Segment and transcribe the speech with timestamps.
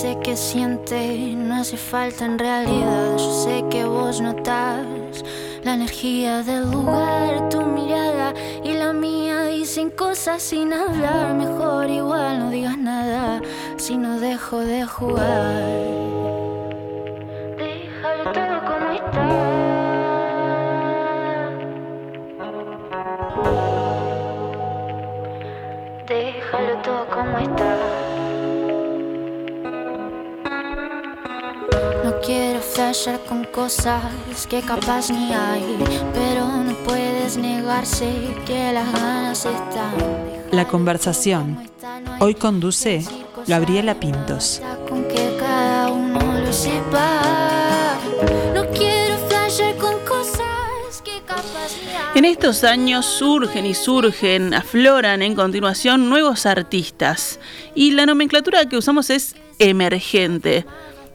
[0.00, 3.18] sé que siente, no hace falta en realidad.
[3.18, 4.86] Yo sé que vos notas
[5.62, 8.32] la energía del lugar, tu mirada
[8.64, 11.34] y la mía dicen cosas sin hablar.
[11.34, 13.42] Mejor igual no digas nada
[13.76, 15.64] si no dejo de jugar.
[17.58, 19.49] Déjalo todo como está.
[32.90, 35.62] Quiero flashear con cosas que capaz ni hay,
[36.12, 38.10] pero no puedes negarse
[38.46, 39.94] que las ganas están.
[40.50, 41.58] La conversación.
[42.18, 43.04] Hoy conduce
[43.46, 44.60] Gabriela Pintos.
[44.88, 47.96] Con que cada uno lo sepa.
[48.54, 52.18] No quiero flashear con cosas que capaz ni hay.
[52.18, 57.38] En estos años surgen y surgen, afloran en continuación nuevos artistas
[57.74, 60.66] y la nomenclatura que usamos es emergente.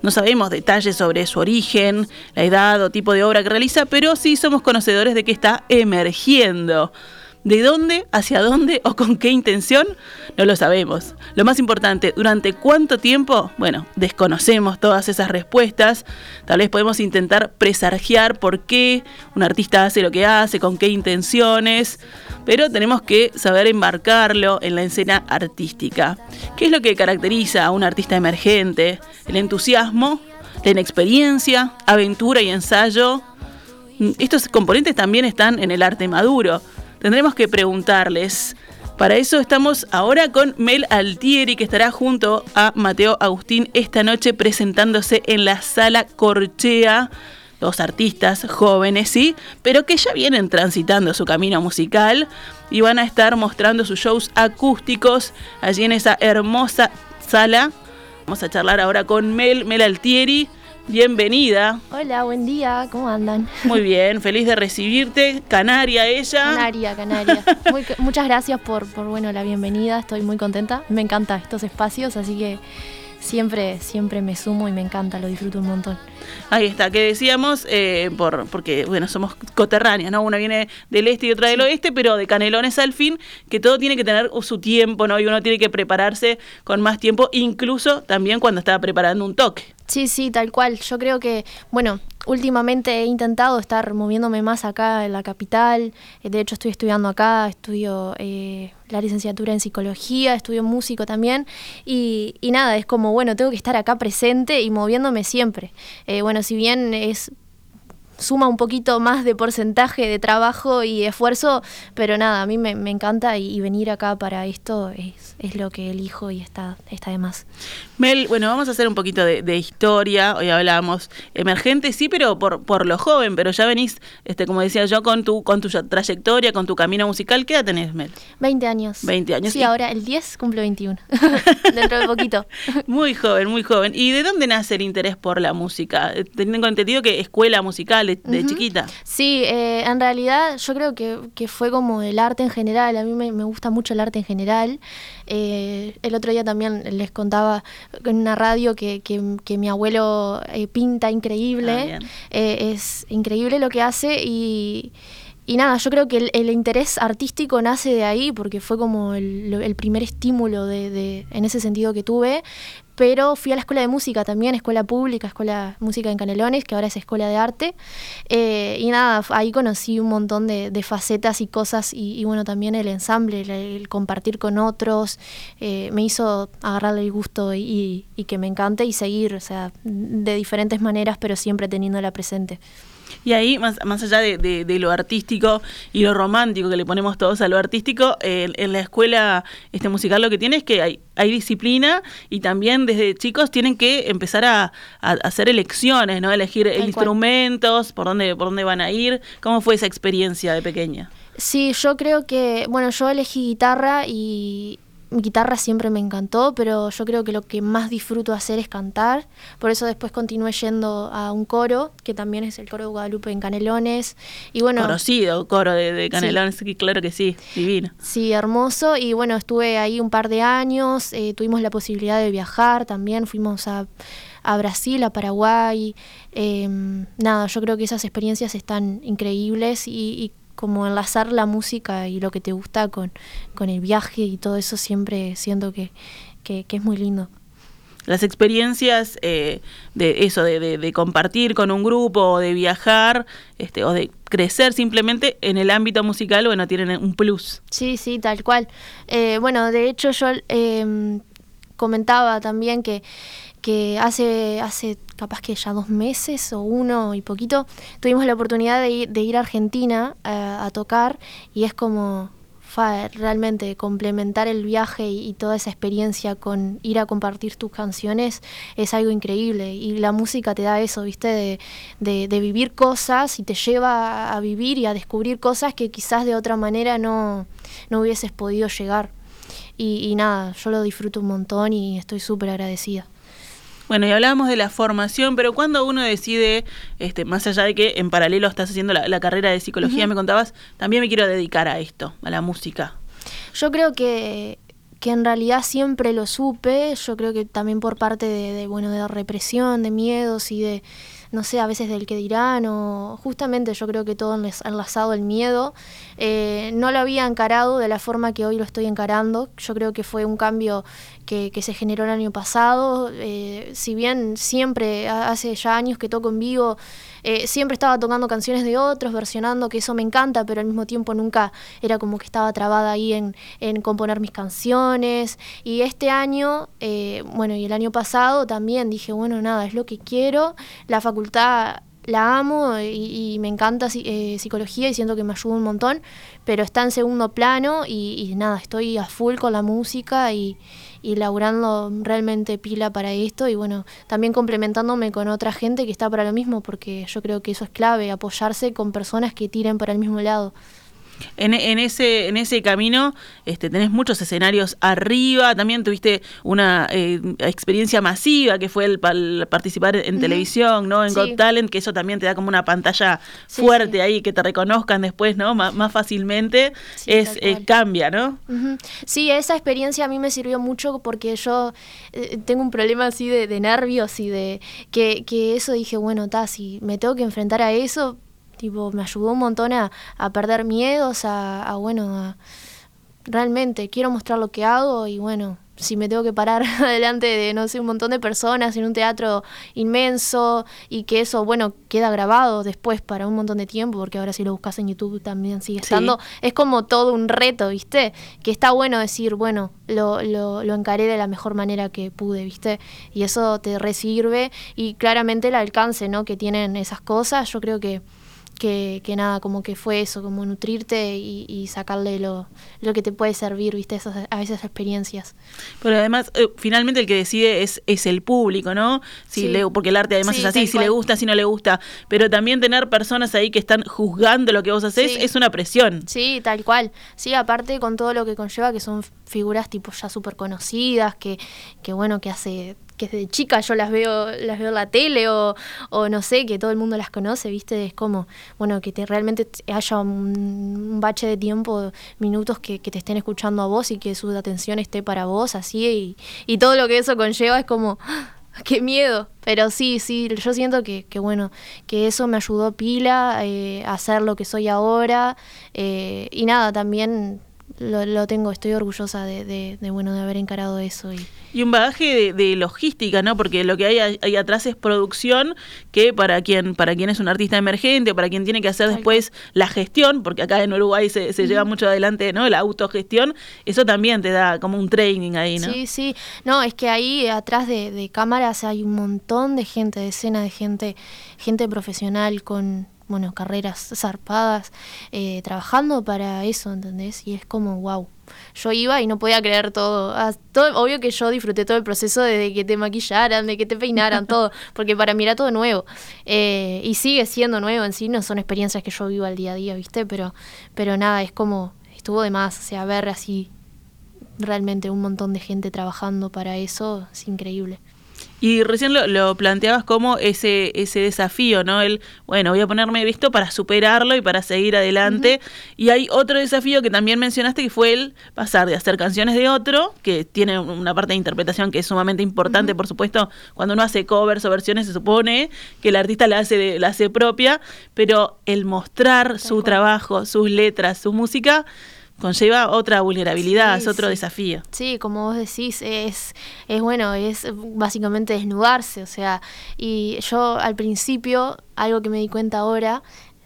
[0.06, 4.16] No sabemos detalles sobre su origen, la edad o tipo de obra que realiza, pero
[4.16, 6.94] sí somos conocedores de que está emergiendo.
[7.44, 9.88] ¿De dónde, hacia dónde o con qué intención?
[10.38, 11.16] No lo sabemos.
[11.34, 13.52] Lo más importante, ¿durante cuánto tiempo?
[13.58, 16.06] Bueno, desconocemos todas esas respuestas.
[16.46, 19.04] Tal vez podemos intentar presagiar por qué
[19.36, 22.00] un artista hace lo que hace, con qué intenciones,
[22.46, 26.18] pero tenemos que saber embarcarlo en la escena artística.
[26.56, 29.00] ¿Qué es lo que caracteriza a un artista emergente?
[29.28, 30.20] El entusiasmo,
[30.64, 33.22] la inexperiencia, aventura y ensayo.
[34.20, 36.62] Estos componentes también están en el arte maduro
[37.06, 38.56] tendremos que preguntarles.
[38.98, 44.34] Para eso estamos ahora con Mel Altieri, que estará junto a Mateo Agustín esta noche
[44.34, 47.12] presentándose en la sala Corchea.
[47.60, 52.28] Dos artistas jóvenes, sí, pero que ya vienen transitando su camino musical
[52.70, 56.92] y van a estar mostrando sus shows acústicos allí en esa hermosa
[57.26, 57.72] sala.
[58.26, 60.50] Vamos a charlar ahora con Mel, Mel Altieri.
[60.88, 61.80] Bienvenida.
[61.92, 63.48] Hola, buen día, ¿cómo andan?
[63.64, 65.42] Muy bien, feliz de recibirte.
[65.48, 66.44] Canaria ella.
[66.44, 67.44] Canaria, Canaria.
[67.72, 70.84] Muy- muchas gracias por, por bueno, la bienvenida, estoy muy contenta.
[70.90, 72.60] Me encantan estos espacios, así que
[73.26, 75.98] siempre, siempre me sumo y me encanta, lo disfruto un montón.
[76.50, 80.22] Ahí está, que decíamos, eh, por, porque bueno, somos coterráneas, ¿no?
[80.22, 83.20] Una viene del este y otra del oeste, pero de Canelones al fin,
[83.50, 85.20] que todo tiene que tener su tiempo, ¿no?
[85.20, 89.75] Y uno tiene que prepararse con más tiempo, incluso también cuando está preparando un toque.
[89.88, 90.80] Sí, sí, tal cual.
[90.80, 95.94] Yo creo que, bueno, últimamente he intentado estar moviéndome más acá en la capital.
[96.24, 101.46] Eh, De hecho, estoy estudiando acá, estudio eh, la licenciatura en psicología, estudio músico también.
[101.86, 105.72] Y, y nada, es como, bueno, tengo que estar acá presente y moviéndome siempre.
[106.08, 107.32] Eh, bueno, si bien es
[108.18, 111.62] suma un poquito más de porcentaje de trabajo y esfuerzo,
[111.94, 115.56] pero nada, a mí me, me encanta y, y venir acá para esto es, es
[115.56, 117.46] lo que elijo y está, está de más.
[117.98, 120.36] Mel, bueno, vamos a hacer un poquito de, de historia.
[120.36, 124.86] Hoy hablábamos emergente, sí, pero por, por lo joven, pero ya venís, este, como decía
[124.86, 127.46] yo, con tu, con tu trayectoria, con tu camino musical.
[127.46, 128.12] ¿Qué edad tenés, Mel?
[128.40, 129.00] 20 años.
[129.04, 129.54] 20 años.
[129.54, 130.98] Sí, Y- ahora el 10 cumplo 21.
[131.74, 132.46] Dentro de poquito.
[132.88, 133.92] Muy joven, muy joven.
[133.96, 136.14] ¿Y de dónde nace el interés por la música?
[136.36, 138.86] Tengo entendido que escuela musical de, chiquita.
[139.04, 142.98] Sí, eh, en realidad yo creo que, que fue como el arte en general.
[142.98, 144.80] A mí me, me gusta mucho el arte en general.
[145.28, 147.64] Eh, el otro día también les contaba
[148.04, 151.86] en una radio que, que- que mi abuelo eh, pinta Ah, increíble.
[151.86, 152.00] bien.
[152.32, 154.92] Eh, es increíble lo que hace y,
[155.46, 159.76] y nada, yo creo que el, interés artístico nace de ahí porque fue como el,
[159.76, 162.44] primer estímulo de, de- en ese sentido que tuve.
[162.96, 166.76] Pero fui a la escuela de música también, escuela pública, escuela música en Canelones, que
[166.76, 167.76] ahora es escuela de arte.
[168.30, 172.46] Eh, y nada, ahí conocí un montón de, de facetas y cosas y, y bueno,
[172.46, 175.20] también el ensamble, el, el compartir con otros,
[175.60, 179.42] eh, me hizo agarrarle el gusto y, y- y que me encante y seguir, o
[179.42, 182.62] sea, de diferentes maneras, pero siempre teniéndola presente.
[183.26, 186.86] Y ahí, más, más allá de, de- de lo artístico y lo romántico que le
[186.86, 189.44] ponemos todos a lo artístico, en la escuela
[189.74, 193.76] este musical lo que tiene es que hay, hay disciplina y también desde chicos tienen
[193.78, 196.32] que empezar a, a hacer elecciones, ¿no?
[196.32, 199.22] Elegir instrumentos, por dónde, por dónde van a ir.
[199.42, 201.10] ¿Cómo fue esa experiencia de pequeña?
[201.38, 204.80] Sí, yo creo que, bueno, yo elegí guitarra y
[205.12, 209.28] guitarra siempre me encantó, pero yo creo que lo que más disfruto hacer es cantar.
[209.60, 213.32] Por eso después continué yendo a un coro, que también es el coro de Guadalupe
[213.32, 214.18] en Canelones.
[214.54, 217.92] Y bueno, Conocido, coro de, de Canelones, sí, claro que sí, divino.
[218.02, 218.98] Sí, hermoso.
[218.98, 223.28] Y bueno, estuve ahí un par de años, eh, tuvimos la posibilidad de viajar también,
[223.28, 223.88] fuimos a,
[224.44, 225.96] a Brasil, a Paraguay.
[226.32, 226.68] eh,
[227.18, 232.20] nada, yo creo que esas experiencias están increíbles y, y como enlazar la música y
[232.20, 233.12] lo que te gusta con,
[233.54, 235.92] con el viaje y todo eso siempre siento que,
[236.44, 237.30] que, que es muy lindo.
[238.06, 239.62] las experiencias eh,
[239.94, 243.26] de eso, de, compartir con un grupo, o de viajar,
[243.58, 247.62] este, o de crecer simplemente en el ámbito musical, bueno, tienen un plus.
[247.70, 248.68] Sí, sí, tal cual.
[249.08, 251.22] Eh, bueno, de hecho yo em,
[251.76, 253.04] comentaba también que,
[253.66, 257.66] que hace, hace capaz que ya dos meses o uno y poquito,
[258.00, 261.18] tuvimos la oportunidad de ir, de ir a Argentina eh, a tocar
[261.52, 262.30] y es como
[263.16, 268.44] realmente complementar el viaje y, toda esa experiencia con ir a compartir tus canciones
[268.76, 271.58] es algo increíble y la música te da eso, viste,
[272.00, 276.26] de, de, vivir cosas y te lleva a vivir y a descubrir cosas que quizás
[276.26, 277.48] de otra manera no,
[277.90, 279.10] no hubieses podido llegar.
[279.76, 283.08] Y, y nada, yo lo disfruto un montón y estoy súper agradecida.
[283.88, 286.66] Bueno, y hablábamos de la formación, pero cuando uno decide,
[286.98, 290.54] este, más allá de que en paralelo estás haciendo la, carrera de psicología, me contabas,
[290.78, 292.96] también me quiero dedicar a esto, a la música.
[293.54, 294.58] Yo creo que,
[295.00, 298.90] que en realidad siempre lo supe, yo creo que también por parte de, de bueno,
[298.90, 300.84] de la represión, de miedos y de,
[301.36, 305.22] no sé, a veces del que dirán, o justamente yo creo que todo enlazado el
[305.22, 305.74] miedo,
[306.18, 309.50] eh, no lo había encarado de la forma que hoy lo estoy encarando.
[309.58, 310.86] Yo creo que fue un cambio
[311.26, 313.12] que, se generó el año pasado.
[313.14, 316.78] Eh, si bien siempre, hace ya años que toco en vivo,
[317.26, 320.86] eh, siempre estaba tocando canciones de otros, versionando, que eso me encanta, pero al mismo
[320.86, 321.52] tiempo nunca
[321.82, 325.40] era como que estaba trabada ahí en, en componer mis canciones.
[325.64, 326.70] Y este año,
[327.36, 330.56] bueno, y el año pasado también dije, bueno, nada, es lo que quiero.
[330.88, 335.64] La facultad la amo y, me encanta eh, psicología y siento que me ayuda un
[335.64, 336.02] montón,
[336.44, 340.58] pero está en segundo plano y, nada, estoy a full con la música y,
[341.06, 346.10] y laburando realmente pila para esto y bueno, también complementándome con otra gente que está
[346.10, 349.78] para lo mismo, porque yo creo que eso es clave, apoyarse con personas que tiren
[349.78, 350.54] para el mismo lado.
[351.38, 353.14] En, ese, en ese camino
[353.46, 359.96] este, tenés muchos escenarios arriba, también tuviste una eh, experiencia masiva que fue el, participar
[359.96, 361.06] en televisión, ¿no?
[361.06, 364.44] En Got Talent, que eso también te da como una pantalla fuerte ahí, que te
[364.44, 365.56] reconozcan después, ¿no?
[365.56, 366.74] más fácilmente,
[367.06, 368.40] es eh, cambia, ¿no?
[369.06, 371.74] Sí, esa experiencia a mí me sirvió mucho porque yo
[372.14, 374.60] eh, tengo un problema así de, nervios y de
[374.92, 378.18] que, que eso dije, bueno, ta, si me tengo que enfrentar a eso,
[378.58, 379.92] Tipo, me ayudó un montón a,
[380.34, 382.38] perder miedos, a, bueno, a,
[383.26, 387.54] realmente quiero mostrar lo que hago y bueno, si me tengo que parar adelante de,
[387.54, 392.10] no sé, un montón de personas en un teatro inmenso y que eso, bueno, queda
[392.12, 395.62] grabado después para un montón de tiempo, porque ahora si lo buscas en YouTube también
[395.62, 398.14] sigue estando, es como todo un reto, ¿viste?
[398.44, 402.44] Que está bueno decir, bueno, lo, lo, lo encaré de la mejor manera que pude,
[402.44, 402.80] ¿viste?
[403.14, 406.26] Y eso te resirve y claramente el alcance, ¿no?
[406.26, 408.02] Que tienen esas cosas, yo creo que
[408.60, 412.48] que, que, nada, como que fue eso, como nutrirte y, sacarle lo,
[412.82, 415.36] lo, que te puede servir, viste, esas, a esas experiencias.
[415.82, 419.02] Pero además, eh, finalmente el que decide es, es el público, ¿no?
[419.28, 421.80] Si le, porque el arte además es así, si le gusta, si no le gusta,
[422.08, 426.04] pero también tener personas ahí que están juzgando lo que vos haces es una presión.
[426.08, 426.92] Sí, tal cual.
[427.16, 431.38] Sí, aparte con todo lo que conlleva, que son figuras tipo ya súper conocidas, que,
[431.82, 435.30] que bueno, que hace que desde chica yo las veo, las veo en la tele
[435.30, 435.56] o,
[435.90, 437.86] o, no sé, que todo el mundo las conoce, ¿viste?
[437.86, 438.28] Es como,
[438.58, 443.62] bueno, que te, realmente haya un, bache de tiempo, minutos que, que, te estén escuchando
[443.62, 446.18] a vos y que su atención esté para vos, así, y,
[446.54, 448.36] y todo lo que eso conlleva es como, ¡ah!
[448.64, 449.28] qué miedo.
[449.44, 451.52] Pero sí, sí, yo siento que, que bueno,
[451.88, 455.38] que eso me ayudó pila eh, a ser lo que soy ahora.
[455.74, 457.42] Eh, y nada, también
[457.80, 461.12] lo, lo, tengo, estoy orgullosa de, de, bueno de haber encarado eso.
[461.12, 463.36] Y, y un bagaje de, logística, ¿no?
[463.36, 465.56] Porque lo que hay ahí atrás es producción,
[465.92, 469.34] que para quien, para quien es un artista emergente, para quien tiene que hacer después
[469.54, 472.48] la gestión, porque acá en Uruguay se, se lleva mucho adelante, ¿no?
[472.50, 475.72] La autogestión, eso también te da como un training ahí, ¿no?
[475.74, 476.16] Sí, sí.
[476.46, 480.42] No, es que ahí atrás de, de cámaras hay un montón de gente, de escena
[480.42, 480.96] de gente,
[481.38, 484.72] gente profesional con bueno, carreras zarpadas,
[485.12, 487.26] eh, trabajando para eso, ¿entendés?
[487.28, 488.08] Y es como, wow.
[488.56, 490.14] Yo iba y no podía creer todo.
[490.16, 490.82] Ah, todo.
[490.82, 494.26] Obvio que yo disfruté todo el proceso de que te maquillaran, de que te peinaran,
[494.28, 495.86] todo, porque para mí era todo nuevo.
[496.26, 499.52] Eh, y sigue siendo nuevo en sí, no son experiencias que yo vivo al día
[499.52, 500.06] a día, ¿viste?
[500.06, 500.34] Pero,
[500.74, 503.52] pero nada, es como, estuvo de más, o sea, ver así
[504.40, 507.80] realmente un montón de gente trabajando para eso es increíble.
[508.42, 511.82] Y recién lo, planteabas como ese, ese desafío, ¿no?
[511.82, 515.40] El, bueno, voy a ponerme visto para superarlo y para seguir adelante.
[515.78, 519.48] Y hay otro desafío que también mencionaste que fue el pasar de hacer canciones de
[519.48, 523.84] otro, que tiene una parte de interpretación que es sumamente importante, por supuesto, cuando uno
[523.84, 525.50] hace covers o versiones se supone
[525.82, 527.62] que el artista la hace, la hace propia,
[527.94, 531.66] pero el mostrar su trabajo, sus letras, su música,
[532.20, 534.62] conlleva otra vulnerabilidad, es otro desafío.
[534.72, 536.34] Sí, como vos decís, es,
[536.68, 539.42] es bueno, es básicamente desnudarse, o sea,
[539.78, 543.04] y yo al principio, algo que me di cuenta ahora,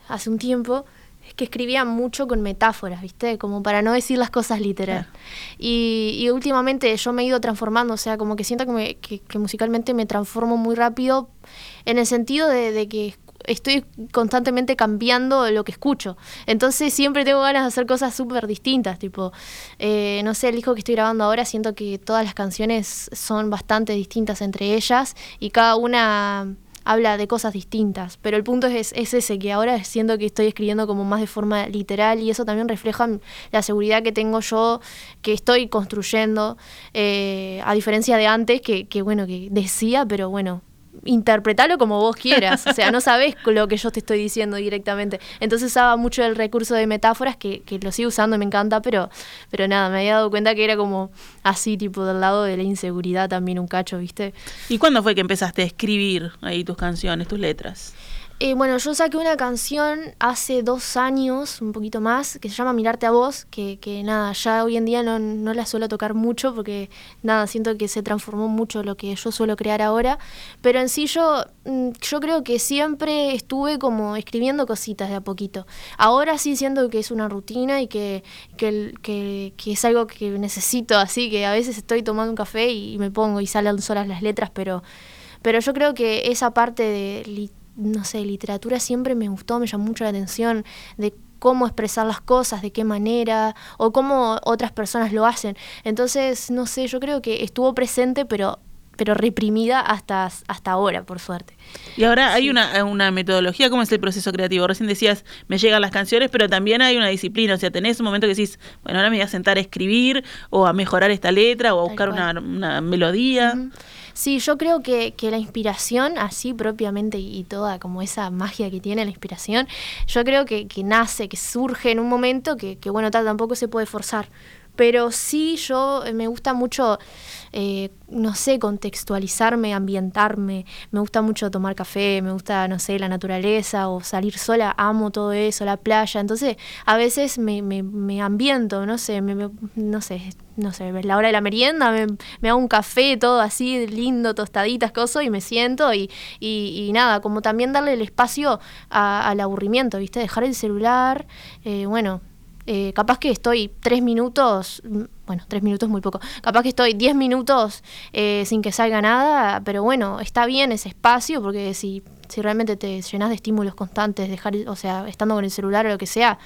[0.08, 0.86] hace un tiempo,
[1.28, 3.38] es que escribía mucho con metáforas, ¿viste?
[3.38, 5.08] Como para no decir las cosas literal.
[5.60, 9.94] Y, últimamente yo me he ido transformando, o sea, como que siento que, que, musicalmente
[9.94, 11.30] me transformo muy rápido
[11.86, 13.16] en el sentido de, de que
[13.50, 16.18] estoy constantemente cambiando lo que escucho.
[16.46, 19.34] Entonces siempre tengo ganas de hacer cosas súper distintas, tipo,
[19.79, 23.50] eh, no sé, el disco que estoy grabando ahora, siento que todas las canciones son
[23.50, 28.94] bastante distintas entre ellas y cada una habla de cosas distintas, pero el punto es,
[28.96, 32.46] es, ese, que ahora siento que estoy escribiendo como más de forma literal y eso
[32.46, 33.08] también refleja
[33.51, 34.82] la seguridad que tengo yo,
[35.22, 36.58] que estoy construyendo,
[36.94, 40.62] eh, a diferencia de antes, que, que bueno, que decía, pero bueno,
[41.06, 45.20] interpretalo como vos quieras, o sea, no sabes lo que yo te estoy diciendo directamente.
[45.39, 49.10] Entonces usaba mucho el recurso de metáforas que, que lo sigo usando, me encanta, pero,
[49.50, 51.12] pero nada, me había dado cuenta que era como
[51.44, 54.34] así, tipo del lado de la inseguridad también un cacho, ¿viste?
[54.70, 57.94] ¿Y cuándo fue que empezaste a escribir ahí tus canciones, tus letras?
[58.41, 62.72] Eh, bueno, yo saqué una canción hace dos años, un poquito más, que se llama
[62.72, 65.19] Mirarte a vos, que, que nada, ya hoy en día no,
[65.53, 66.89] la suelo tocar mucho porque
[67.22, 70.19] nada, siento que se transformó mucho lo que yo suelo crear ahora,
[70.62, 75.22] pero en sí yo, mm, yo creo que siempre estuve como escribiendo cositas de a
[75.22, 75.67] poquito.
[75.98, 78.24] Ahora sí siento que es una rutina y que,
[78.55, 82.69] que, que, que es algo que necesito así, que a veces estoy tomando un café
[82.72, 84.81] y me pongo y salen solas las letras, pero
[85.41, 89.86] pero yo creo que esa parte de no sé, literatura siempre me gustó, me llamó
[89.86, 90.65] mucho la atención
[90.98, 95.55] de cómo expresar las cosas, de qué manera, o cómo otras personas lo hacen.
[95.83, 98.59] Entonces, no sé, yo creo que estuvo presente, pero
[99.00, 101.56] pero reprimida hasta, hasta ahora, por suerte.
[101.96, 104.68] Y ahora hay una, una, metodología, ¿cómo es el proceso creativo?
[104.68, 108.06] Recién decías, me llegan las canciones, pero también hay una disciplina, o sea, tenés un
[108.06, 111.32] momento que decís, bueno, ahora me voy a sentar a escribir, o a mejorar esta
[111.32, 113.53] letra, o a buscar una, una, melodía.
[114.13, 118.82] Sí, yo creo que, que la inspiración, así propiamente, y toda como esa magia que
[118.82, 119.65] tiene la inspiración,
[120.08, 123.56] yo creo que, que nace, que surge en un momento que, que bueno, tal, tampoco
[123.56, 124.27] se puede forzar.
[124.79, 127.00] Pero sí, yo eh, me gusta mucho,
[127.51, 130.65] eh, no sé, contextualizarme, ambientarme.
[130.91, 134.74] Me gusta mucho tomar café, me gusta, no sé, la naturaleza o salir sola.
[134.77, 136.21] Amo todo eso, la playa.
[136.21, 136.55] Entonces,
[136.86, 140.21] a veces me, me, me ambiento, no sé, me, no sé,
[140.55, 142.07] no sé, la hora de la merienda, me,
[142.39, 146.09] me, hago un café, todo así, lindo, tostaditas, cosas, y me siento y,
[146.39, 150.21] y, nada, como también darle el espacio al aburrimiento, ¿viste?
[150.21, 151.27] Dejar el celular,
[151.65, 152.21] eh, bueno,
[152.66, 156.70] eh, capaz que estoy tres minutos, mm, bueno, tres minutos es muy poco, capaz que
[156.70, 161.74] estoy diez minutos eh, sin que salga nada, pero bueno, está bien ese espacio porque
[161.74, 165.86] si, si realmente te llenas de estímulos constantes, dejar, o sea, estando con el celular
[165.86, 166.39] o lo que sea,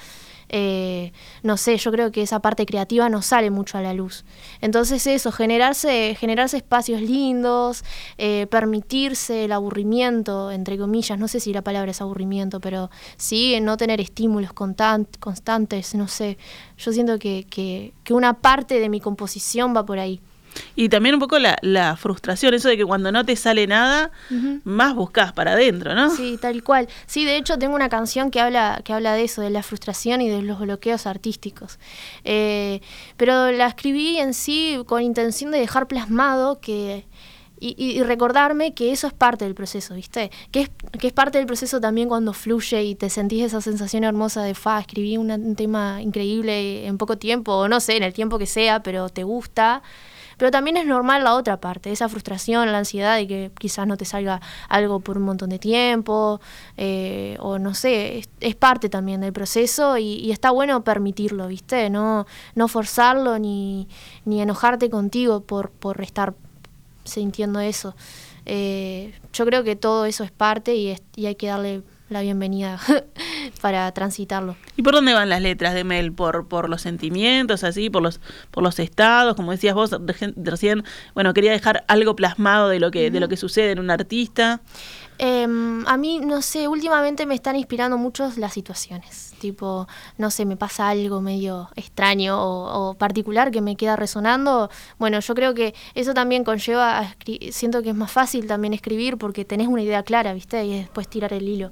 [0.55, 4.23] eh, no sé, yo creo que esa parte creativa no sale mucho a la luz.
[4.61, 7.83] Entonces eso, generarse, generarse espacios lindos,
[8.19, 13.59] eh, permitirse el aburrimiento, entre comillas, no sé si la palabra es aburrimiento, pero sí
[13.61, 16.37] no tener estímulos constantes, no sé,
[16.77, 20.21] yo siento que, que, que una parte de mi composición va por ahí.
[20.75, 24.11] Y también un poco la, la, frustración, eso de que cuando no te sale nada,
[24.63, 26.09] más buscas para adentro, ¿no?
[26.15, 26.87] Sí, tal cual.
[27.05, 30.21] Sí, de hecho tengo una canción que habla, que habla de eso, de la frustración
[30.21, 31.79] y de los bloqueos artísticos.
[32.23, 32.81] Eh,
[33.17, 37.05] pero la escribí en sí con intención de dejar plasmado que...
[37.65, 40.31] Y, recordarme que eso es parte del proceso, ¿viste?
[40.51, 44.03] Que es, que es parte del proceso también cuando fluye y te sentís esa sensación
[44.03, 48.11] hermosa de, fa, escribí un tema increíble en poco tiempo, o no sé, en el
[48.11, 49.81] tiempo que sea, pero te gusta.
[50.37, 53.97] Pero también es normal la otra parte, esa frustración, la ansiedad de que quizás no
[53.97, 56.41] te salga algo por un montón de tiempo,
[56.77, 61.89] eh, o no sé, es, parte también del proceso y, está bueno permitirlo, ¿viste?
[61.89, 62.25] No,
[62.55, 63.87] no forzarlo ni,
[64.25, 66.33] ni enojarte contigo por, por estar
[67.03, 67.95] sintiendo eso.
[68.45, 71.81] Eh, yo creo que todo eso es parte y, y hay que darle
[72.13, 72.79] la bienvenida
[73.61, 74.55] para transitarlo.
[74.77, 76.13] ¿Y por dónde van las letras de Mel?
[76.13, 79.35] ¿Por, por los sentimientos, así, por los, por los estados?
[79.35, 79.91] Como decías vos
[80.37, 80.83] recién,
[81.15, 84.61] bueno, quería dejar algo plasmado de lo que, de lo que sucede en un artista.
[85.17, 89.33] Em, a mí, no sé, últimamente me están inspirando mucho las situaciones.
[89.39, 94.69] Tipo, no sé, me pasa algo medio extraño o, particular que me queda resonando.
[94.97, 97.15] Bueno, yo creo que eso también conlleva, a
[97.51, 100.63] siento que es más fácil también escribir porque tenés una idea clara, ¿viste?
[100.65, 101.71] Y después tirar el hilo.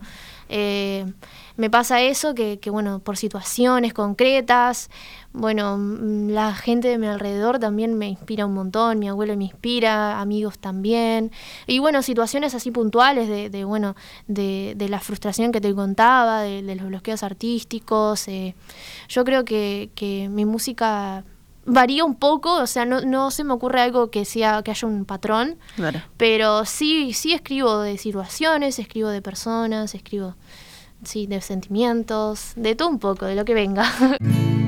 [0.53, 1.05] Eh,
[1.55, 4.89] me pasa eso, que, bueno, por situaciones concretas,
[5.31, 9.45] bueno, mm, la gente de mi alrededor también me inspira un montón, mi abuelo me
[9.45, 11.31] inspira, amigos también,
[11.67, 13.95] y bueno, situaciones así puntuales de, bueno,
[14.27, 18.53] de, de, la frustración que te contaba, de, de los bloqueos artísticos, eh,
[19.07, 21.23] yo creo que, que mi música
[21.65, 24.87] varía un poco, o sea, no, no se me ocurre algo que sea que haya
[24.87, 26.01] un patrón, Claro.
[26.17, 30.35] pero sí sí escribo de situaciones, escribo de personas, escribo
[31.03, 33.83] sí de sentimientos, de todo un poco, de lo que venga.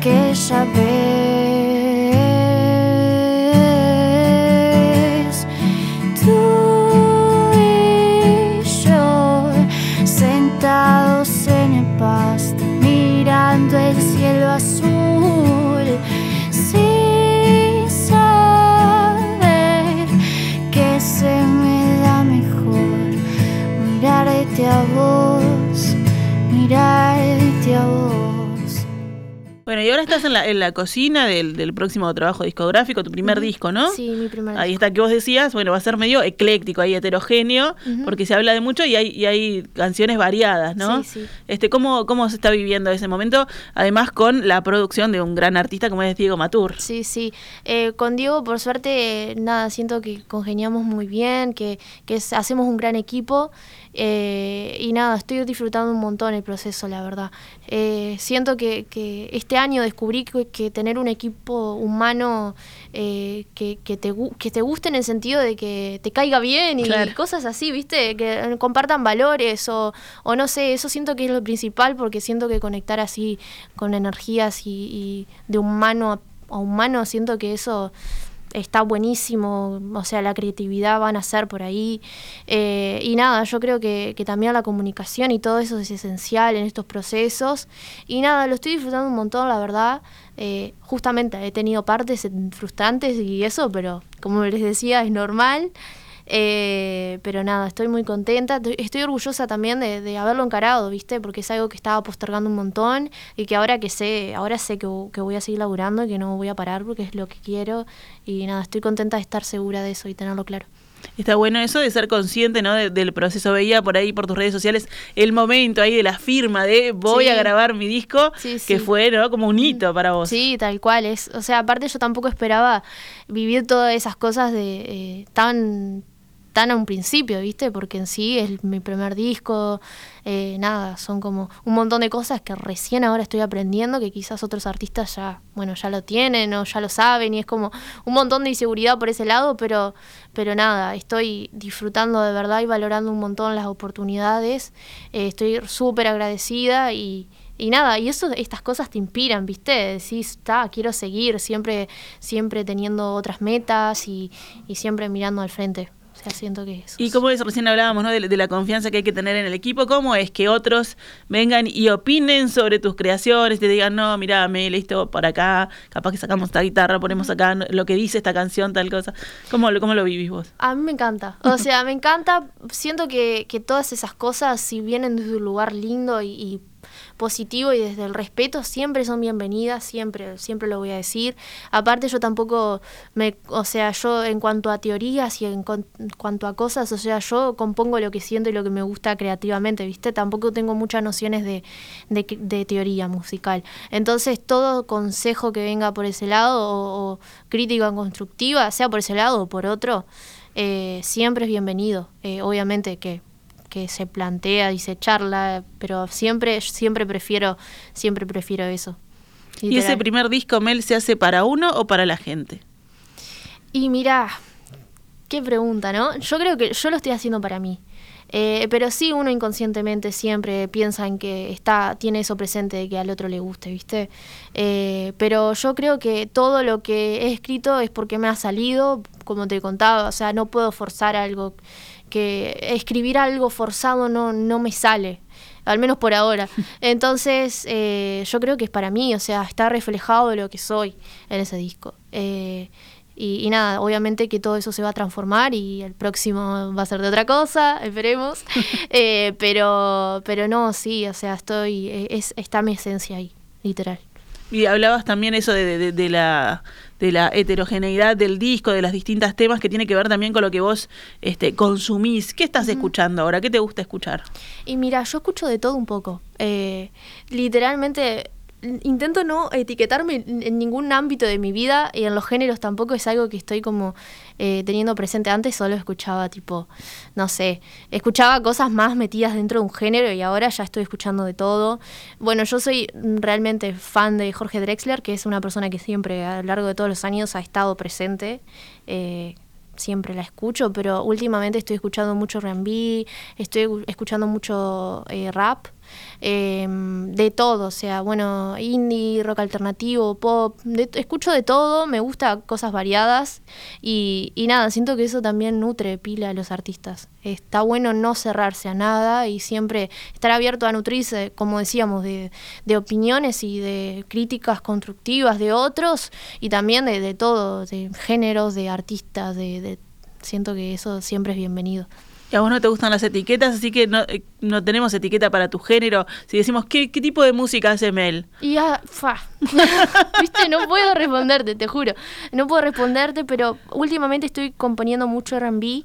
[0.00, 0.99] aquella vez.
[30.30, 33.90] En la, en la cocina del, del próximo trabajo discográfico, tu primer disco, ¿no?
[33.90, 34.84] Sí, mi primer Ahí disco.
[34.84, 38.52] está que vos decías, bueno, va a ser medio ecléctico, ahí heterogéneo, porque se habla
[38.52, 41.02] de mucho y hay, y hay canciones variadas, ¿no?
[41.02, 41.26] Sí, sí.
[41.48, 43.46] Este, ¿cómo, ¿Cómo se está viviendo ese momento?
[43.74, 46.74] Además con la producción de un gran artista como es Diego Matur.
[46.78, 47.32] Sí, sí.
[47.64, 52.76] Eh, con Diego, por suerte, nada, siento que congeniamos muy bien, que, que hacemos un
[52.76, 53.50] gran equipo.
[53.92, 57.30] Eh, y nada, estoy disfrutando un montón el proceso, la verdad.
[57.66, 62.54] Eh, siento que, que este año descubrí que, que tener un equipo humano
[62.92, 66.78] eh, que, que, te, que te guste en el sentido de que te caiga bien
[66.78, 67.12] y Claro.
[67.16, 68.16] cosas así, ¿viste?
[68.16, 72.48] Que compartan valores o, o no sé, eso siento que es lo principal porque siento
[72.48, 73.38] que conectar así
[73.76, 76.20] con energías y, y de humano a,
[76.54, 77.92] a humano, siento que eso
[78.52, 82.00] está buenísimo, o sea, la creatividad van a ser por ahí.
[82.46, 86.56] Eh, y nada, yo creo que, que también la comunicación y todo eso es esencial
[86.56, 87.68] en estos procesos.
[88.06, 90.02] Y nada, lo estoy disfrutando un montón, la verdad.
[90.36, 95.70] Eh, justamente he tenido partes frustrantes y eso, pero como les decía, es normal.
[96.32, 98.60] Eh, pero nada, estoy muy contenta.
[98.78, 101.20] Estoy- orgullosa también de, de haberlo encarado, ¿viste?
[101.20, 104.78] Porque es algo que estaba postergando un montón y que ahora que sé, ahora sé
[104.78, 107.26] que, que voy a seguir laburando y que no voy a parar porque es lo
[107.26, 107.84] que quiero.
[108.24, 110.66] Y nada, estoy contenta de estar segura de eso y tenerlo claro.
[111.16, 112.74] Está bueno eso de ser consciente ¿no?
[112.74, 113.52] de- del proceso.
[113.52, 117.24] Veía por ahí por tus redes sociales el momento ahí de la firma de voy
[117.24, 117.30] Sí.
[117.30, 119.30] a grabar mi disco, Sí, que fue ¿no?
[119.30, 120.28] como un hito para vos.
[120.28, 121.28] Sí, tal cual es.
[121.34, 122.84] O sea, aparte yo tampoco esperaba
[123.28, 126.04] vivir todas esas cosas de eh, tan
[126.52, 127.70] tan a un principio, ¿viste?
[127.70, 129.80] Porque en sí es mi primer disco,
[130.24, 134.42] eh, nada, son como un montón de cosas que recién ahora estoy aprendiendo, que quizás
[134.42, 137.70] otros artistas ya, bueno, ya lo tienen o ya lo saben y es como
[138.04, 139.94] un montón de inseguridad por ese lado, pero,
[140.32, 144.72] pero nada, estoy disfrutando de verdad y valorando un montón las oportunidades,
[145.12, 149.72] eh, estoy súper agradecida y, y nada, y eso, estas cosas te inspiran, ¿viste?
[149.72, 154.30] Decís, está, quiero seguir, siempre, siempre teniendo otras metas y,
[154.66, 155.90] y siempre mirando al frente.
[156.20, 156.96] O sea, siento que eso.
[156.98, 158.10] Y como es, recién hablábamos ¿no?
[158.10, 160.98] de, de la confianza que hay que tener en el equipo, ¿cómo es que otros
[161.28, 166.10] vengan y opinen sobre tus creaciones, te digan, no, mira, me listo por acá, capaz
[166.10, 169.14] que sacamos esta guitarra, ponemos acá lo que dice esta canción, tal cosa?
[169.50, 170.52] ¿Cómo, lo- cómo lo vivís vos?
[170.58, 171.38] A mí me encanta.
[171.42, 172.48] O sea, me encanta.
[172.70, 176.60] Siento que, que todas esas cosas, si vienen desde un lugar lindo y, y
[177.16, 181.36] positivo y desde el respeto siempre son bienvenidas, siempre, siempre lo voy a decir.
[181.70, 182.80] Aparte yo tampoco
[183.14, 187.18] me, o sea, yo en cuanto a teorías y en cuanto a cosas, o sea,
[187.18, 190.12] yo compongo lo que siento y lo que me gusta creativamente, ¿viste?
[190.12, 191.62] Tampoco tengo muchas nociones de,
[192.08, 193.64] de, teoría musical.
[193.90, 199.42] Entonces todo consejo que venga por ese lado o, crítica constructiva, sea por ese lado
[199.42, 200.04] o por otro,
[200.54, 202.08] eh, siempre es bienvenido.
[202.22, 203.22] Eh, obviamente que
[203.70, 207.56] que se plantea y se charla, pero siempre, siempre prefiero,
[207.94, 208.98] siempre prefiero eso.
[209.62, 212.60] ¿Y ese primer disco, Mel, se hace para uno o para la gente?
[213.72, 214.28] Y mira,
[215.28, 216.18] qué pregunta, ¿no?
[216.18, 217.80] Yo creo que yo lo estoy haciendo para mí.
[218.32, 222.96] Eh, pero sí uno inconscientemente siempre piensa en que está, tiene eso presente de que
[222.96, 224.08] al otro le guste, ¿viste?
[224.54, 229.02] Eh, pero yo creo que todo lo que he escrito es porque me ha salido,
[229.24, 231.54] como te contaba, o sea, no puedo forzar algo
[232.10, 235.20] que escribir algo forzado no, no me sale,
[235.64, 236.48] al menos por ahora.
[236.80, 240.94] Entonces, eh, yo creo que es para mí, o sea, está reflejado lo que soy
[241.28, 241.94] en ese disco.
[242.12, 242.68] Eh,
[243.22, 246.86] y, nada, obviamente que todo eso se va a transformar y el próximo va a
[246.86, 248.44] ser de otra cosa, esperemos.
[248.92, 254.00] Eh, pero, pero no, sí, o sea, estoy, es, está mi esencia ahí, literal.
[254.50, 256.64] Y hablabas también eso de, de, la,
[257.00, 260.42] de la heterogeneidad del disco, de las distintas temas que tiene que ver también con
[260.42, 260.88] lo que vos
[261.22, 262.34] este, consumís.
[262.34, 263.40] ¿Qué estás escuchando ahora?
[263.40, 264.22] ¿Qué te gusta escuchar?
[264.66, 266.20] Y mira, yo escucho de todo un poco.
[266.38, 266.90] Eh,
[267.30, 268.30] literalmente
[268.82, 273.06] intento no etiquetarme en ningún ámbito de mi vida y en los géneros tampoco es
[273.06, 273.94] algo que estoy como
[274.42, 275.28] eh, teniendo presente.
[275.28, 276.66] Antes solo escuchaba tipo,
[277.14, 281.24] no sé, escuchaba cosas más metidas dentro de un género y ahora ya estoy escuchando
[281.24, 281.78] de todo.
[282.18, 286.38] Bueno, yo soy realmente fan de Jorge Drexler, que es una persona que siempre a
[286.38, 288.40] lo largo de todos los años ha estado presente.
[288.86, 289.34] Eh,
[289.76, 295.66] siempre la escucho, pero últimamente estoy escuchando mucho R&B, estoy escuchando mucho eh, rap
[296.22, 300.58] Em, de todo, o sea, bueno, indie, rock alternativo, pop,
[300.94, 303.40] escucho de todo, me gusta cosas variadas
[303.80, 307.08] y, nada, siento que eso también nutre pila a los artistas.
[307.24, 312.30] Está bueno no cerrarse a nada y siempre estar abierto a nutrirse, como decíamos, de,
[312.76, 318.68] opiniones y de críticas constructivas de otros y también de, de todo, de géneros, de
[318.68, 319.78] artistas, de,
[320.20, 321.86] siento que eso siempre es bienvenido.
[322.32, 325.30] Y a vos no te gustan las etiquetas, así que no, eh, no tenemos etiqueta
[325.30, 326.06] para tu género.
[326.26, 328.26] Si decimos, ¿qué, qué tipo de música hace Mel?
[328.40, 329.16] Y ya, fa.
[330.20, 331.94] Viste, no puedo responderte, te juro.
[332.30, 335.84] No puedo responderte, pero últimamente estoy componiendo mucho RB.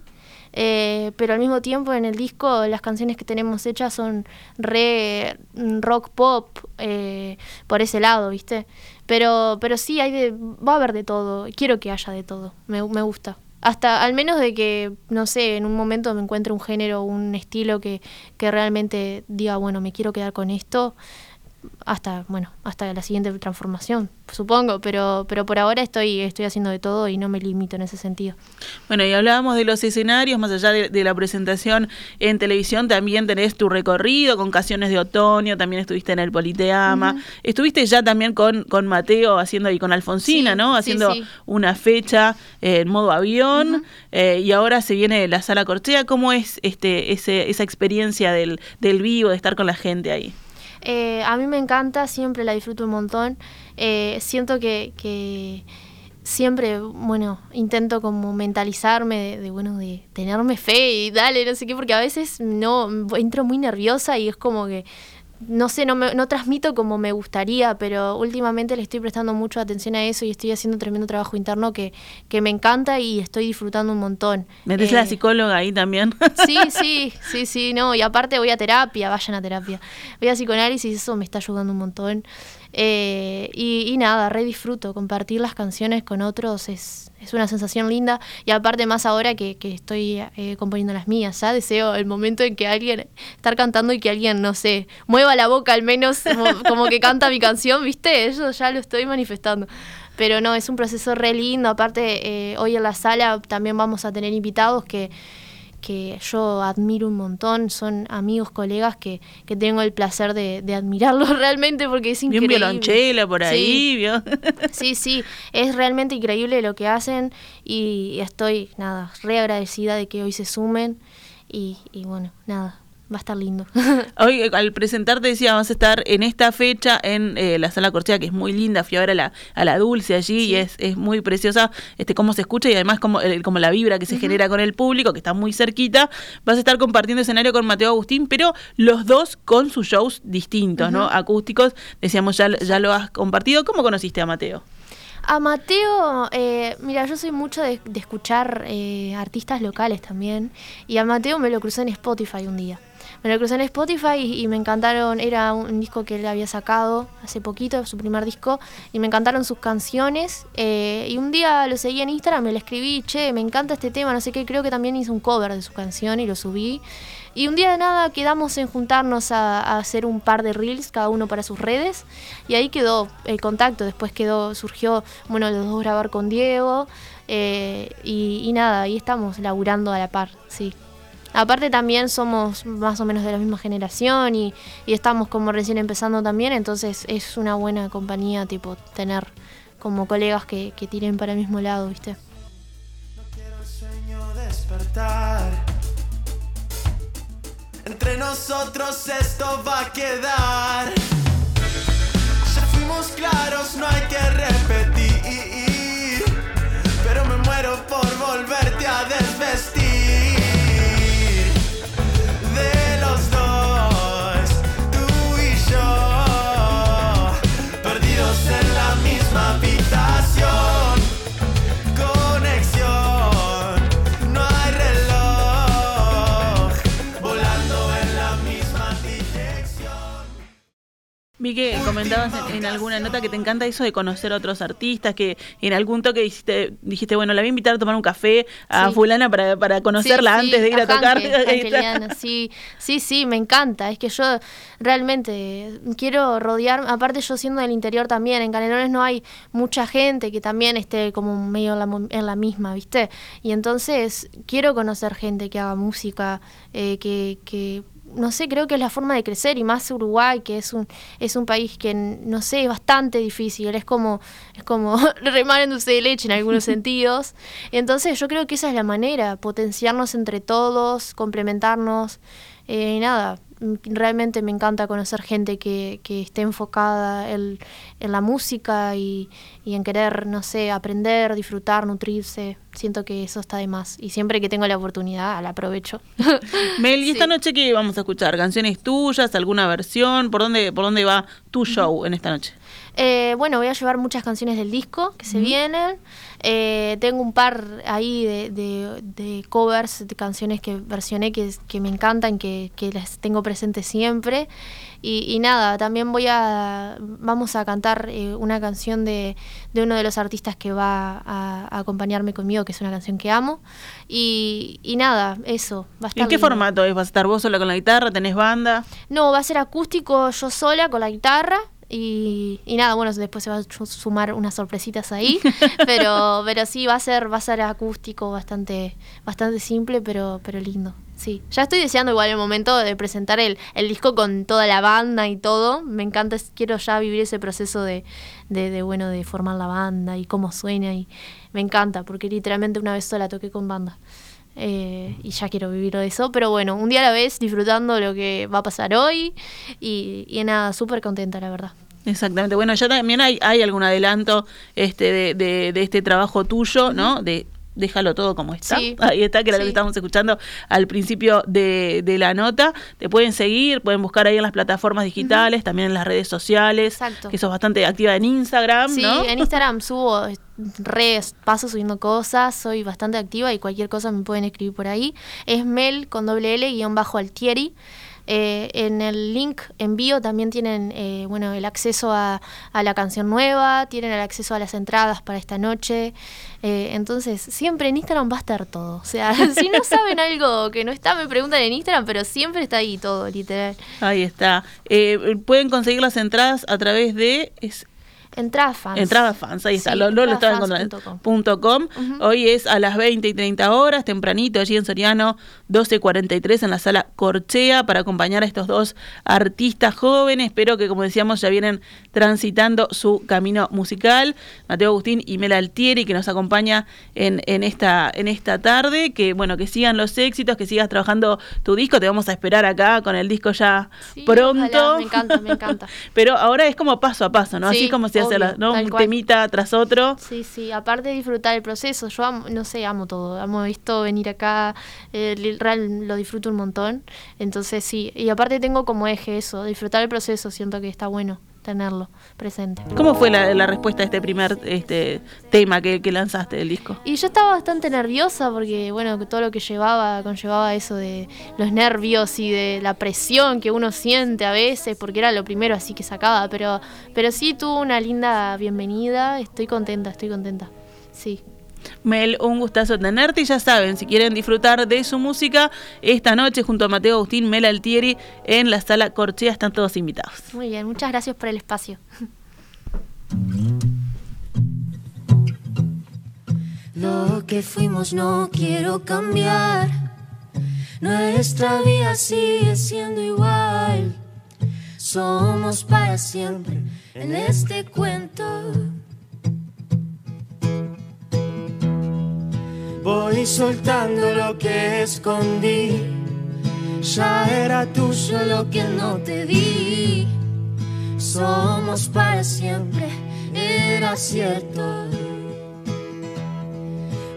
[0.58, 4.25] Eh, pero al mismo tiempo en el disco las canciones que tenemos hechas son
[4.58, 8.65] re rock pop eh, por ese lado, ¿viste?
[9.05, 11.47] Pero, pero sí, hay de, va a haber de todo.
[11.55, 12.53] Quiero que haya de todo.
[12.67, 16.54] Me, me gusta hasta al menos de que, no sé, en un momento me encuentre
[16.54, 17.99] un género, un estilo que,
[18.38, 20.95] que realmente diga, bueno, me quiero quedar con esto,
[21.86, 26.80] hasta, bueno, hasta la siguiente transformación, supongo, pero, pero por ahora estoy, estoy haciendo de
[26.80, 28.36] todo y no me limito en ese sentido.
[28.88, 31.88] Bueno, y hablábamos de los escenarios, más allá de, la presentación
[32.19, 37.21] en televisión, también tenés tu recorrido con Canciones de Otoño, también estuviste en el Politeama,
[37.43, 40.75] estuviste ya también con, con Mateo haciendo y con Alfonsina, ¿no?
[40.75, 41.13] Haciendo
[41.45, 46.60] una fecha en modo avión, eh, y ahora se viene la sala Corchea, ¿cómo es
[46.63, 50.34] este, ese, esa experiencia del, del vivo, de estar con la gente ahí?
[50.86, 53.38] Eh, a mí me encanta, siempre la disfruto un montón.
[53.76, 55.63] Eh, siento que,
[56.24, 61.76] siempre, bueno, intento como mentalizarme de, bueno, de tenerme fe y dale, no sé qué,
[61.76, 64.86] porque a veces no, entro muy nerviosa y es como que
[65.47, 69.62] no sé, no, me, no transmito como me gustaría, pero últimamente le estoy prestando mucha
[69.62, 71.93] atención a eso y estoy haciendo tremendo trabajo interno que,
[72.27, 74.47] que me encanta y estoy disfrutando un montón.
[74.65, 76.13] ¿Metes la eh, psicóloga ahí también?
[76.45, 79.79] Sí, sí, sí, sí, no, y aparte voy a terapia, vayan a terapia.
[80.19, 82.23] Voy a psicoanálisis, eso me está ayudando un montón.
[82.77, 84.93] Eh, y, nada, re disfruto.
[84.93, 88.19] Compartir las canciones con otros es, es una sensación linda.
[88.43, 92.43] Y aparte, más ahora que, que estoy eh, componiendo las mías, ya deseo el momento
[92.43, 93.07] en que alguien,
[93.38, 96.23] estar cantando y que alguien, no sé, mueva la boca al menos
[96.67, 98.25] como, que canta mi canción, ¿viste?
[98.25, 99.67] Eso ya lo estoy manifestando.
[100.17, 101.69] Pero no, es un proceso re lindo.
[101.69, 105.11] Aparte, eh, hoy en la sala también vamos a tener invitados que
[105.86, 110.74] que yo admiro un montón, son amigos, colegas que, que tengo el placer de, de
[110.74, 112.56] admirarlos realmente porque es increíble.
[112.56, 114.04] Y un violonchelo por ahí,
[114.71, 117.32] sí, sí, es realmente increíble lo que hacen
[117.63, 120.98] y estoy, nada, re agradecida de que hoy se sumen
[121.48, 123.65] y, y bueno, nada, va a estar lindo.
[124.19, 127.91] Hoy eh, al presentarte decía, vas a estar en esta fecha en eh, la sala
[127.91, 130.55] Corchea, que es muy linda, fui a ver a la, a la Dulce allí y
[130.55, 134.05] es, es muy preciosa este cómo se escucha y además como, como la vibra que
[134.05, 136.09] se genera con el público, que está muy cerquita.
[136.43, 140.91] Vas a estar compartiendo escenario con Mateo Agustín, pero los dos con sus shows distintos,
[140.91, 141.07] ¿no?
[141.07, 143.63] Acústicos, decíamos, ya, ya lo has compartido.
[143.65, 144.63] ¿Cómo conociste a Mateo?
[145.27, 150.51] A Mateo, eh, mira, yo soy mucho de, escuchar eh, artistas locales también.
[150.87, 152.79] Y a Mateo me lo crucé en Spotify un día.
[153.25, 157.07] Me lo crucé en Spotify y, me encantaron, era un, disco que él había sacado
[157.23, 158.59] hace poquito, su primer disco,
[158.93, 160.45] y me encantaron sus canciones.
[160.53, 163.89] Eh, y un día lo seguí en Instagram, me le escribí, che, me encanta este
[163.89, 166.35] tema, no sé qué, creo que también hizo un cover de su canción y lo
[166.35, 166.83] subí.
[167.33, 171.09] Y un día de nada quedamos en juntarnos a, hacer un par de reels, cada
[171.09, 172.05] uno para sus redes.
[172.47, 173.85] Y ahí quedó el contacto.
[173.85, 176.88] Después quedó, surgió, bueno, los dos grabar con Diego.
[177.27, 180.75] Eh, y, nada, ahí estamos laburando a la par, sí.
[181.36, 184.54] Aparte también somos más o menos de la misma generación y,
[184.88, 189.28] estamos como recién empezando también, entonces es una buena compañía, tipo, tener
[189.80, 192.15] como colegas que, que tiren para el mismo lado, ¿viste?
[193.15, 195.76] No quiero el sueño despertar
[197.86, 200.91] entre nosotros esto va a quedar.
[202.56, 206.26] Ya fuimos claros, no hay que repetir.
[207.04, 209.85] Pero me muero por volverte a desvestir.
[231.45, 235.13] Vi que comentabas en, alguna nota que te encanta eso de conocer a otros artistas,
[235.13, 238.47] que en algún toque dijiste, dijiste bueno, la voy a invitar a tomar un café
[238.67, 241.21] a fulana para, para conocerla antes de ir a, tocar.
[242.17, 243.91] sí, sí, sí, me encanta.
[243.91, 244.23] Es que yo
[244.79, 250.31] realmente quiero rodear, aparte yo siendo del interior también, en Canelones no hay mucha gente
[250.31, 253.12] que también esté como medio en la, en la misma, ¿viste?
[253.43, 256.41] Y entonces quiero conocer gente que haga música,
[256.73, 257.84] eh, que, que
[258.15, 260.88] no sé, creo que es la forma de crecer y más Uruguay, que es un,
[261.19, 264.21] es un país que, no sé, es bastante difícil, es como,
[264.56, 267.36] es como remar en dulce de leche en algunos sentidos.
[267.71, 272.19] Entonces yo creo que esa es la manera, potenciarnos entre todos, complementarnos
[272.67, 273.39] eh, y nada,
[273.84, 277.60] realmente me encanta conocer gente que, que esté enfocada en,
[277.99, 279.30] la música y,
[279.73, 282.58] en querer, no sé, aprender, disfrutar, nutrirse.
[282.73, 283.97] Siento que eso está de más.
[283.99, 286.01] Y siempre que tengo la oportunidad, la aprovecho.
[286.80, 288.38] Mel, ¿y esta noche qué vamos a escuchar?
[288.38, 289.34] ¿Canciones tuyas?
[289.34, 290.30] ¿Alguna versión?
[290.30, 292.54] ¿Por dónde, por dónde va tu show en esta noche?
[292.97, 295.97] Eh, bueno, voy a llevar muchas canciones del disco que se vienen.
[296.43, 302.38] Eh, tengo un par ahí de, covers de canciones que versioné que, que me encantan,
[302.38, 304.47] que, que, las tengo presentes siempre.
[305.07, 306.97] Y, nada, también voy a.
[306.99, 309.35] Vamos a cantar eh, una canción de,
[309.75, 313.59] uno de los artistas que va a, acompañarme conmigo, que es una canción que amo.
[314.07, 315.85] Y, nada, eso.
[316.01, 316.95] Va a estar ¿En qué formato es?
[316.95, 318.09] ¿Vas a estar vos sola con la guitarra?
[318.09, 318.83] ¿Tenés banda?
[319.09, 323.50] No, va a ser acústico yo sola con la guitarra y, nada, bueno, después se
[323.50, 325.39] va a sumar unas sorpresitas ahí,
[325.86, 330.60] pero, pero sí, va a ser, va a ser acústico, bastante, bastante simple, pero, pero
[330.60, 330.93] lindo.
[331.15, 334.82] Sí, ya estoy deseando igual el momento de presentar el, el disco con toda la
[334.82, 335.82] banda y todo.
[335.82, 338.04] Me encanta, quiero ya vivir ese proceso de,
[338.50, 341.08] de, de, bueno, de formar la banda y cómo suena y
[341.54, 343.98] me encanta, porque literalmente una vez sola toqué con banda.
[344.57, 348.13] Eh, y ya quiero vivir eso, pero bueno, un día a la vez disfrutando lo
[348.13, 349.33] que va a pasar hoy
[349.81, 351.71] y, y nada, súper contenta la verdad.
[352.05, 356.93] Exactamente, bueno, ya también hay, hay algún adelanto este de, de, de este trabajo tuyo,
[356.93, 357.21] ¿no?
[357.21, 358.77] De déjalo todo como está.
[358.77, 360.38] Ahí está, que era lo que estábamos escuchando
[360.69, 362.73] al principio de, de, la nota.
[362.97, 366.93] Te pueden seguir, pueden buscar ahí en las plataformas digitales, también en las redes sociales,
[366.93, 367.29] Exacto.
[367.29, 372.83] que sos bastante activa en Instagram, sí, en Instagram subo redes, paso subiendo cosas, soy
[372.83, 375.13] bastante activa y cualquier cosa me pueden escribir por ahí.
[375.45, 377.73] Es Mel con doble L guion bajo Altieri.
[378.27, 382.41] Eh, en el link envío también tienen eh, bueno, el acceso a,
[382.73, 386.13] la canción nueva, tienen el acceso a las entradas para esta noche.
[386.63, 388.97] Eh, entonces, siempre en Instagram va a estar todo.
[388.97, 392.63] O sea, si no saben algo que no está, me preguntan en Instagram, pero siempre
[392.63, 393.75] está ahí todo, literal.
[394.01, 394.63] Ahí está.
[395.45, 397.51] pueden conseguir las entradas a través de...
[397.61, 397.85] Es
[398.35, 398.99] Entrada fans.
[398.99, 400.99] Entrada fans, ahí está, lo, lo, estaba encontrando.
[401.61, 401.88] .com.
[402.19, 405.38] Hoy es a las 20 y 30 horas, tempranito, allí en Soriano,
[405.69, 410.47] 12.43 en la sala Corchea, para acompañar a estos dos artistas jóvenes.
[410.47, 414.36] Espero que, como decíamos, ya vienen transitando su camino musical.
[414.67, 419.13] Mateo Agustín y Mela Altieri, que nos acompaña en, en, esta, en esta tarde.
[419.13, 421.99] Que, bueno, que sigan los éxitos, que sigas trabajando tu disco.
[421.99, 423.89] Te vamos a esperar acá con el disco ya
[424.25, 424.97] pronto.
[424.97, 425.88] me encanta, me encanta.
[426.13, 427.69] Pero ahora es como paso a paso, ¿no?
[427.69, 430.15] Así como se un temita tras otro.
[430.19, 434.30] Sí, sí, aparte de disfrutar el proceso, yo no sé, amo todo, amo esto, venir
[434.30, 434.75] acá,
[435.13, 437.03] eh, real lo disfruto un montón,
[437.39, 441.39] entonces sí, y aparte tengo como eje eso, disfrutar el proceso, siento que está bueno
[441.65, 442.83] tenerlo presente.
[442.95, 446.95] ¿Cómo fue la, respuesta a este primer este tema que, lanzaste del disco?
[447.03, 451.71] Y yo estaba bastante nerviosa porque, bueno, todo lo que llevaba, conllevaba eso de los
[451.71, 455.95] nervios y de la presión que uno siente a veces, porque era lo primero así
[455.95, 456.79] que sacaba, pero,
[457.15, 460.69] pero sí tuvo una linda bienvenida, estoy contenta, estoy contenta,
[461.11, 461.41] sí.
[462.04, 465.71] Mel, un gustazo tenerte y ya saben, si quieren disfrutar de su música,
[466.02, 470.34] esta noche junto a Mateo Agustín, Mel Altieri en la sala Corchea están todos invitados.
[470.54, 472.00] Muy bien, muchas gracias por el espacio.
[476.95, 479.89] Lo que fuimos no quiero cambiar.
[481.02, 484.15] Nuestra vida sigue siendo igual.
[484.98, 486.82] Somos para siempre
[487.13, 488.43] en este cuento.
[493.05, 495.91] Voy soltando lo que escondí.
[497.03, 500.27] Ya era tuyo lo que no te di.
[501.19, 503.07] Somos para siempre,
[503.53, 504.81] era cierto.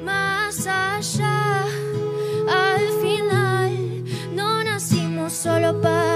[0.06, 1.64] Más allá,
[2.48, 4.04] al final,
[4.34, 6.07] no nacimos solo para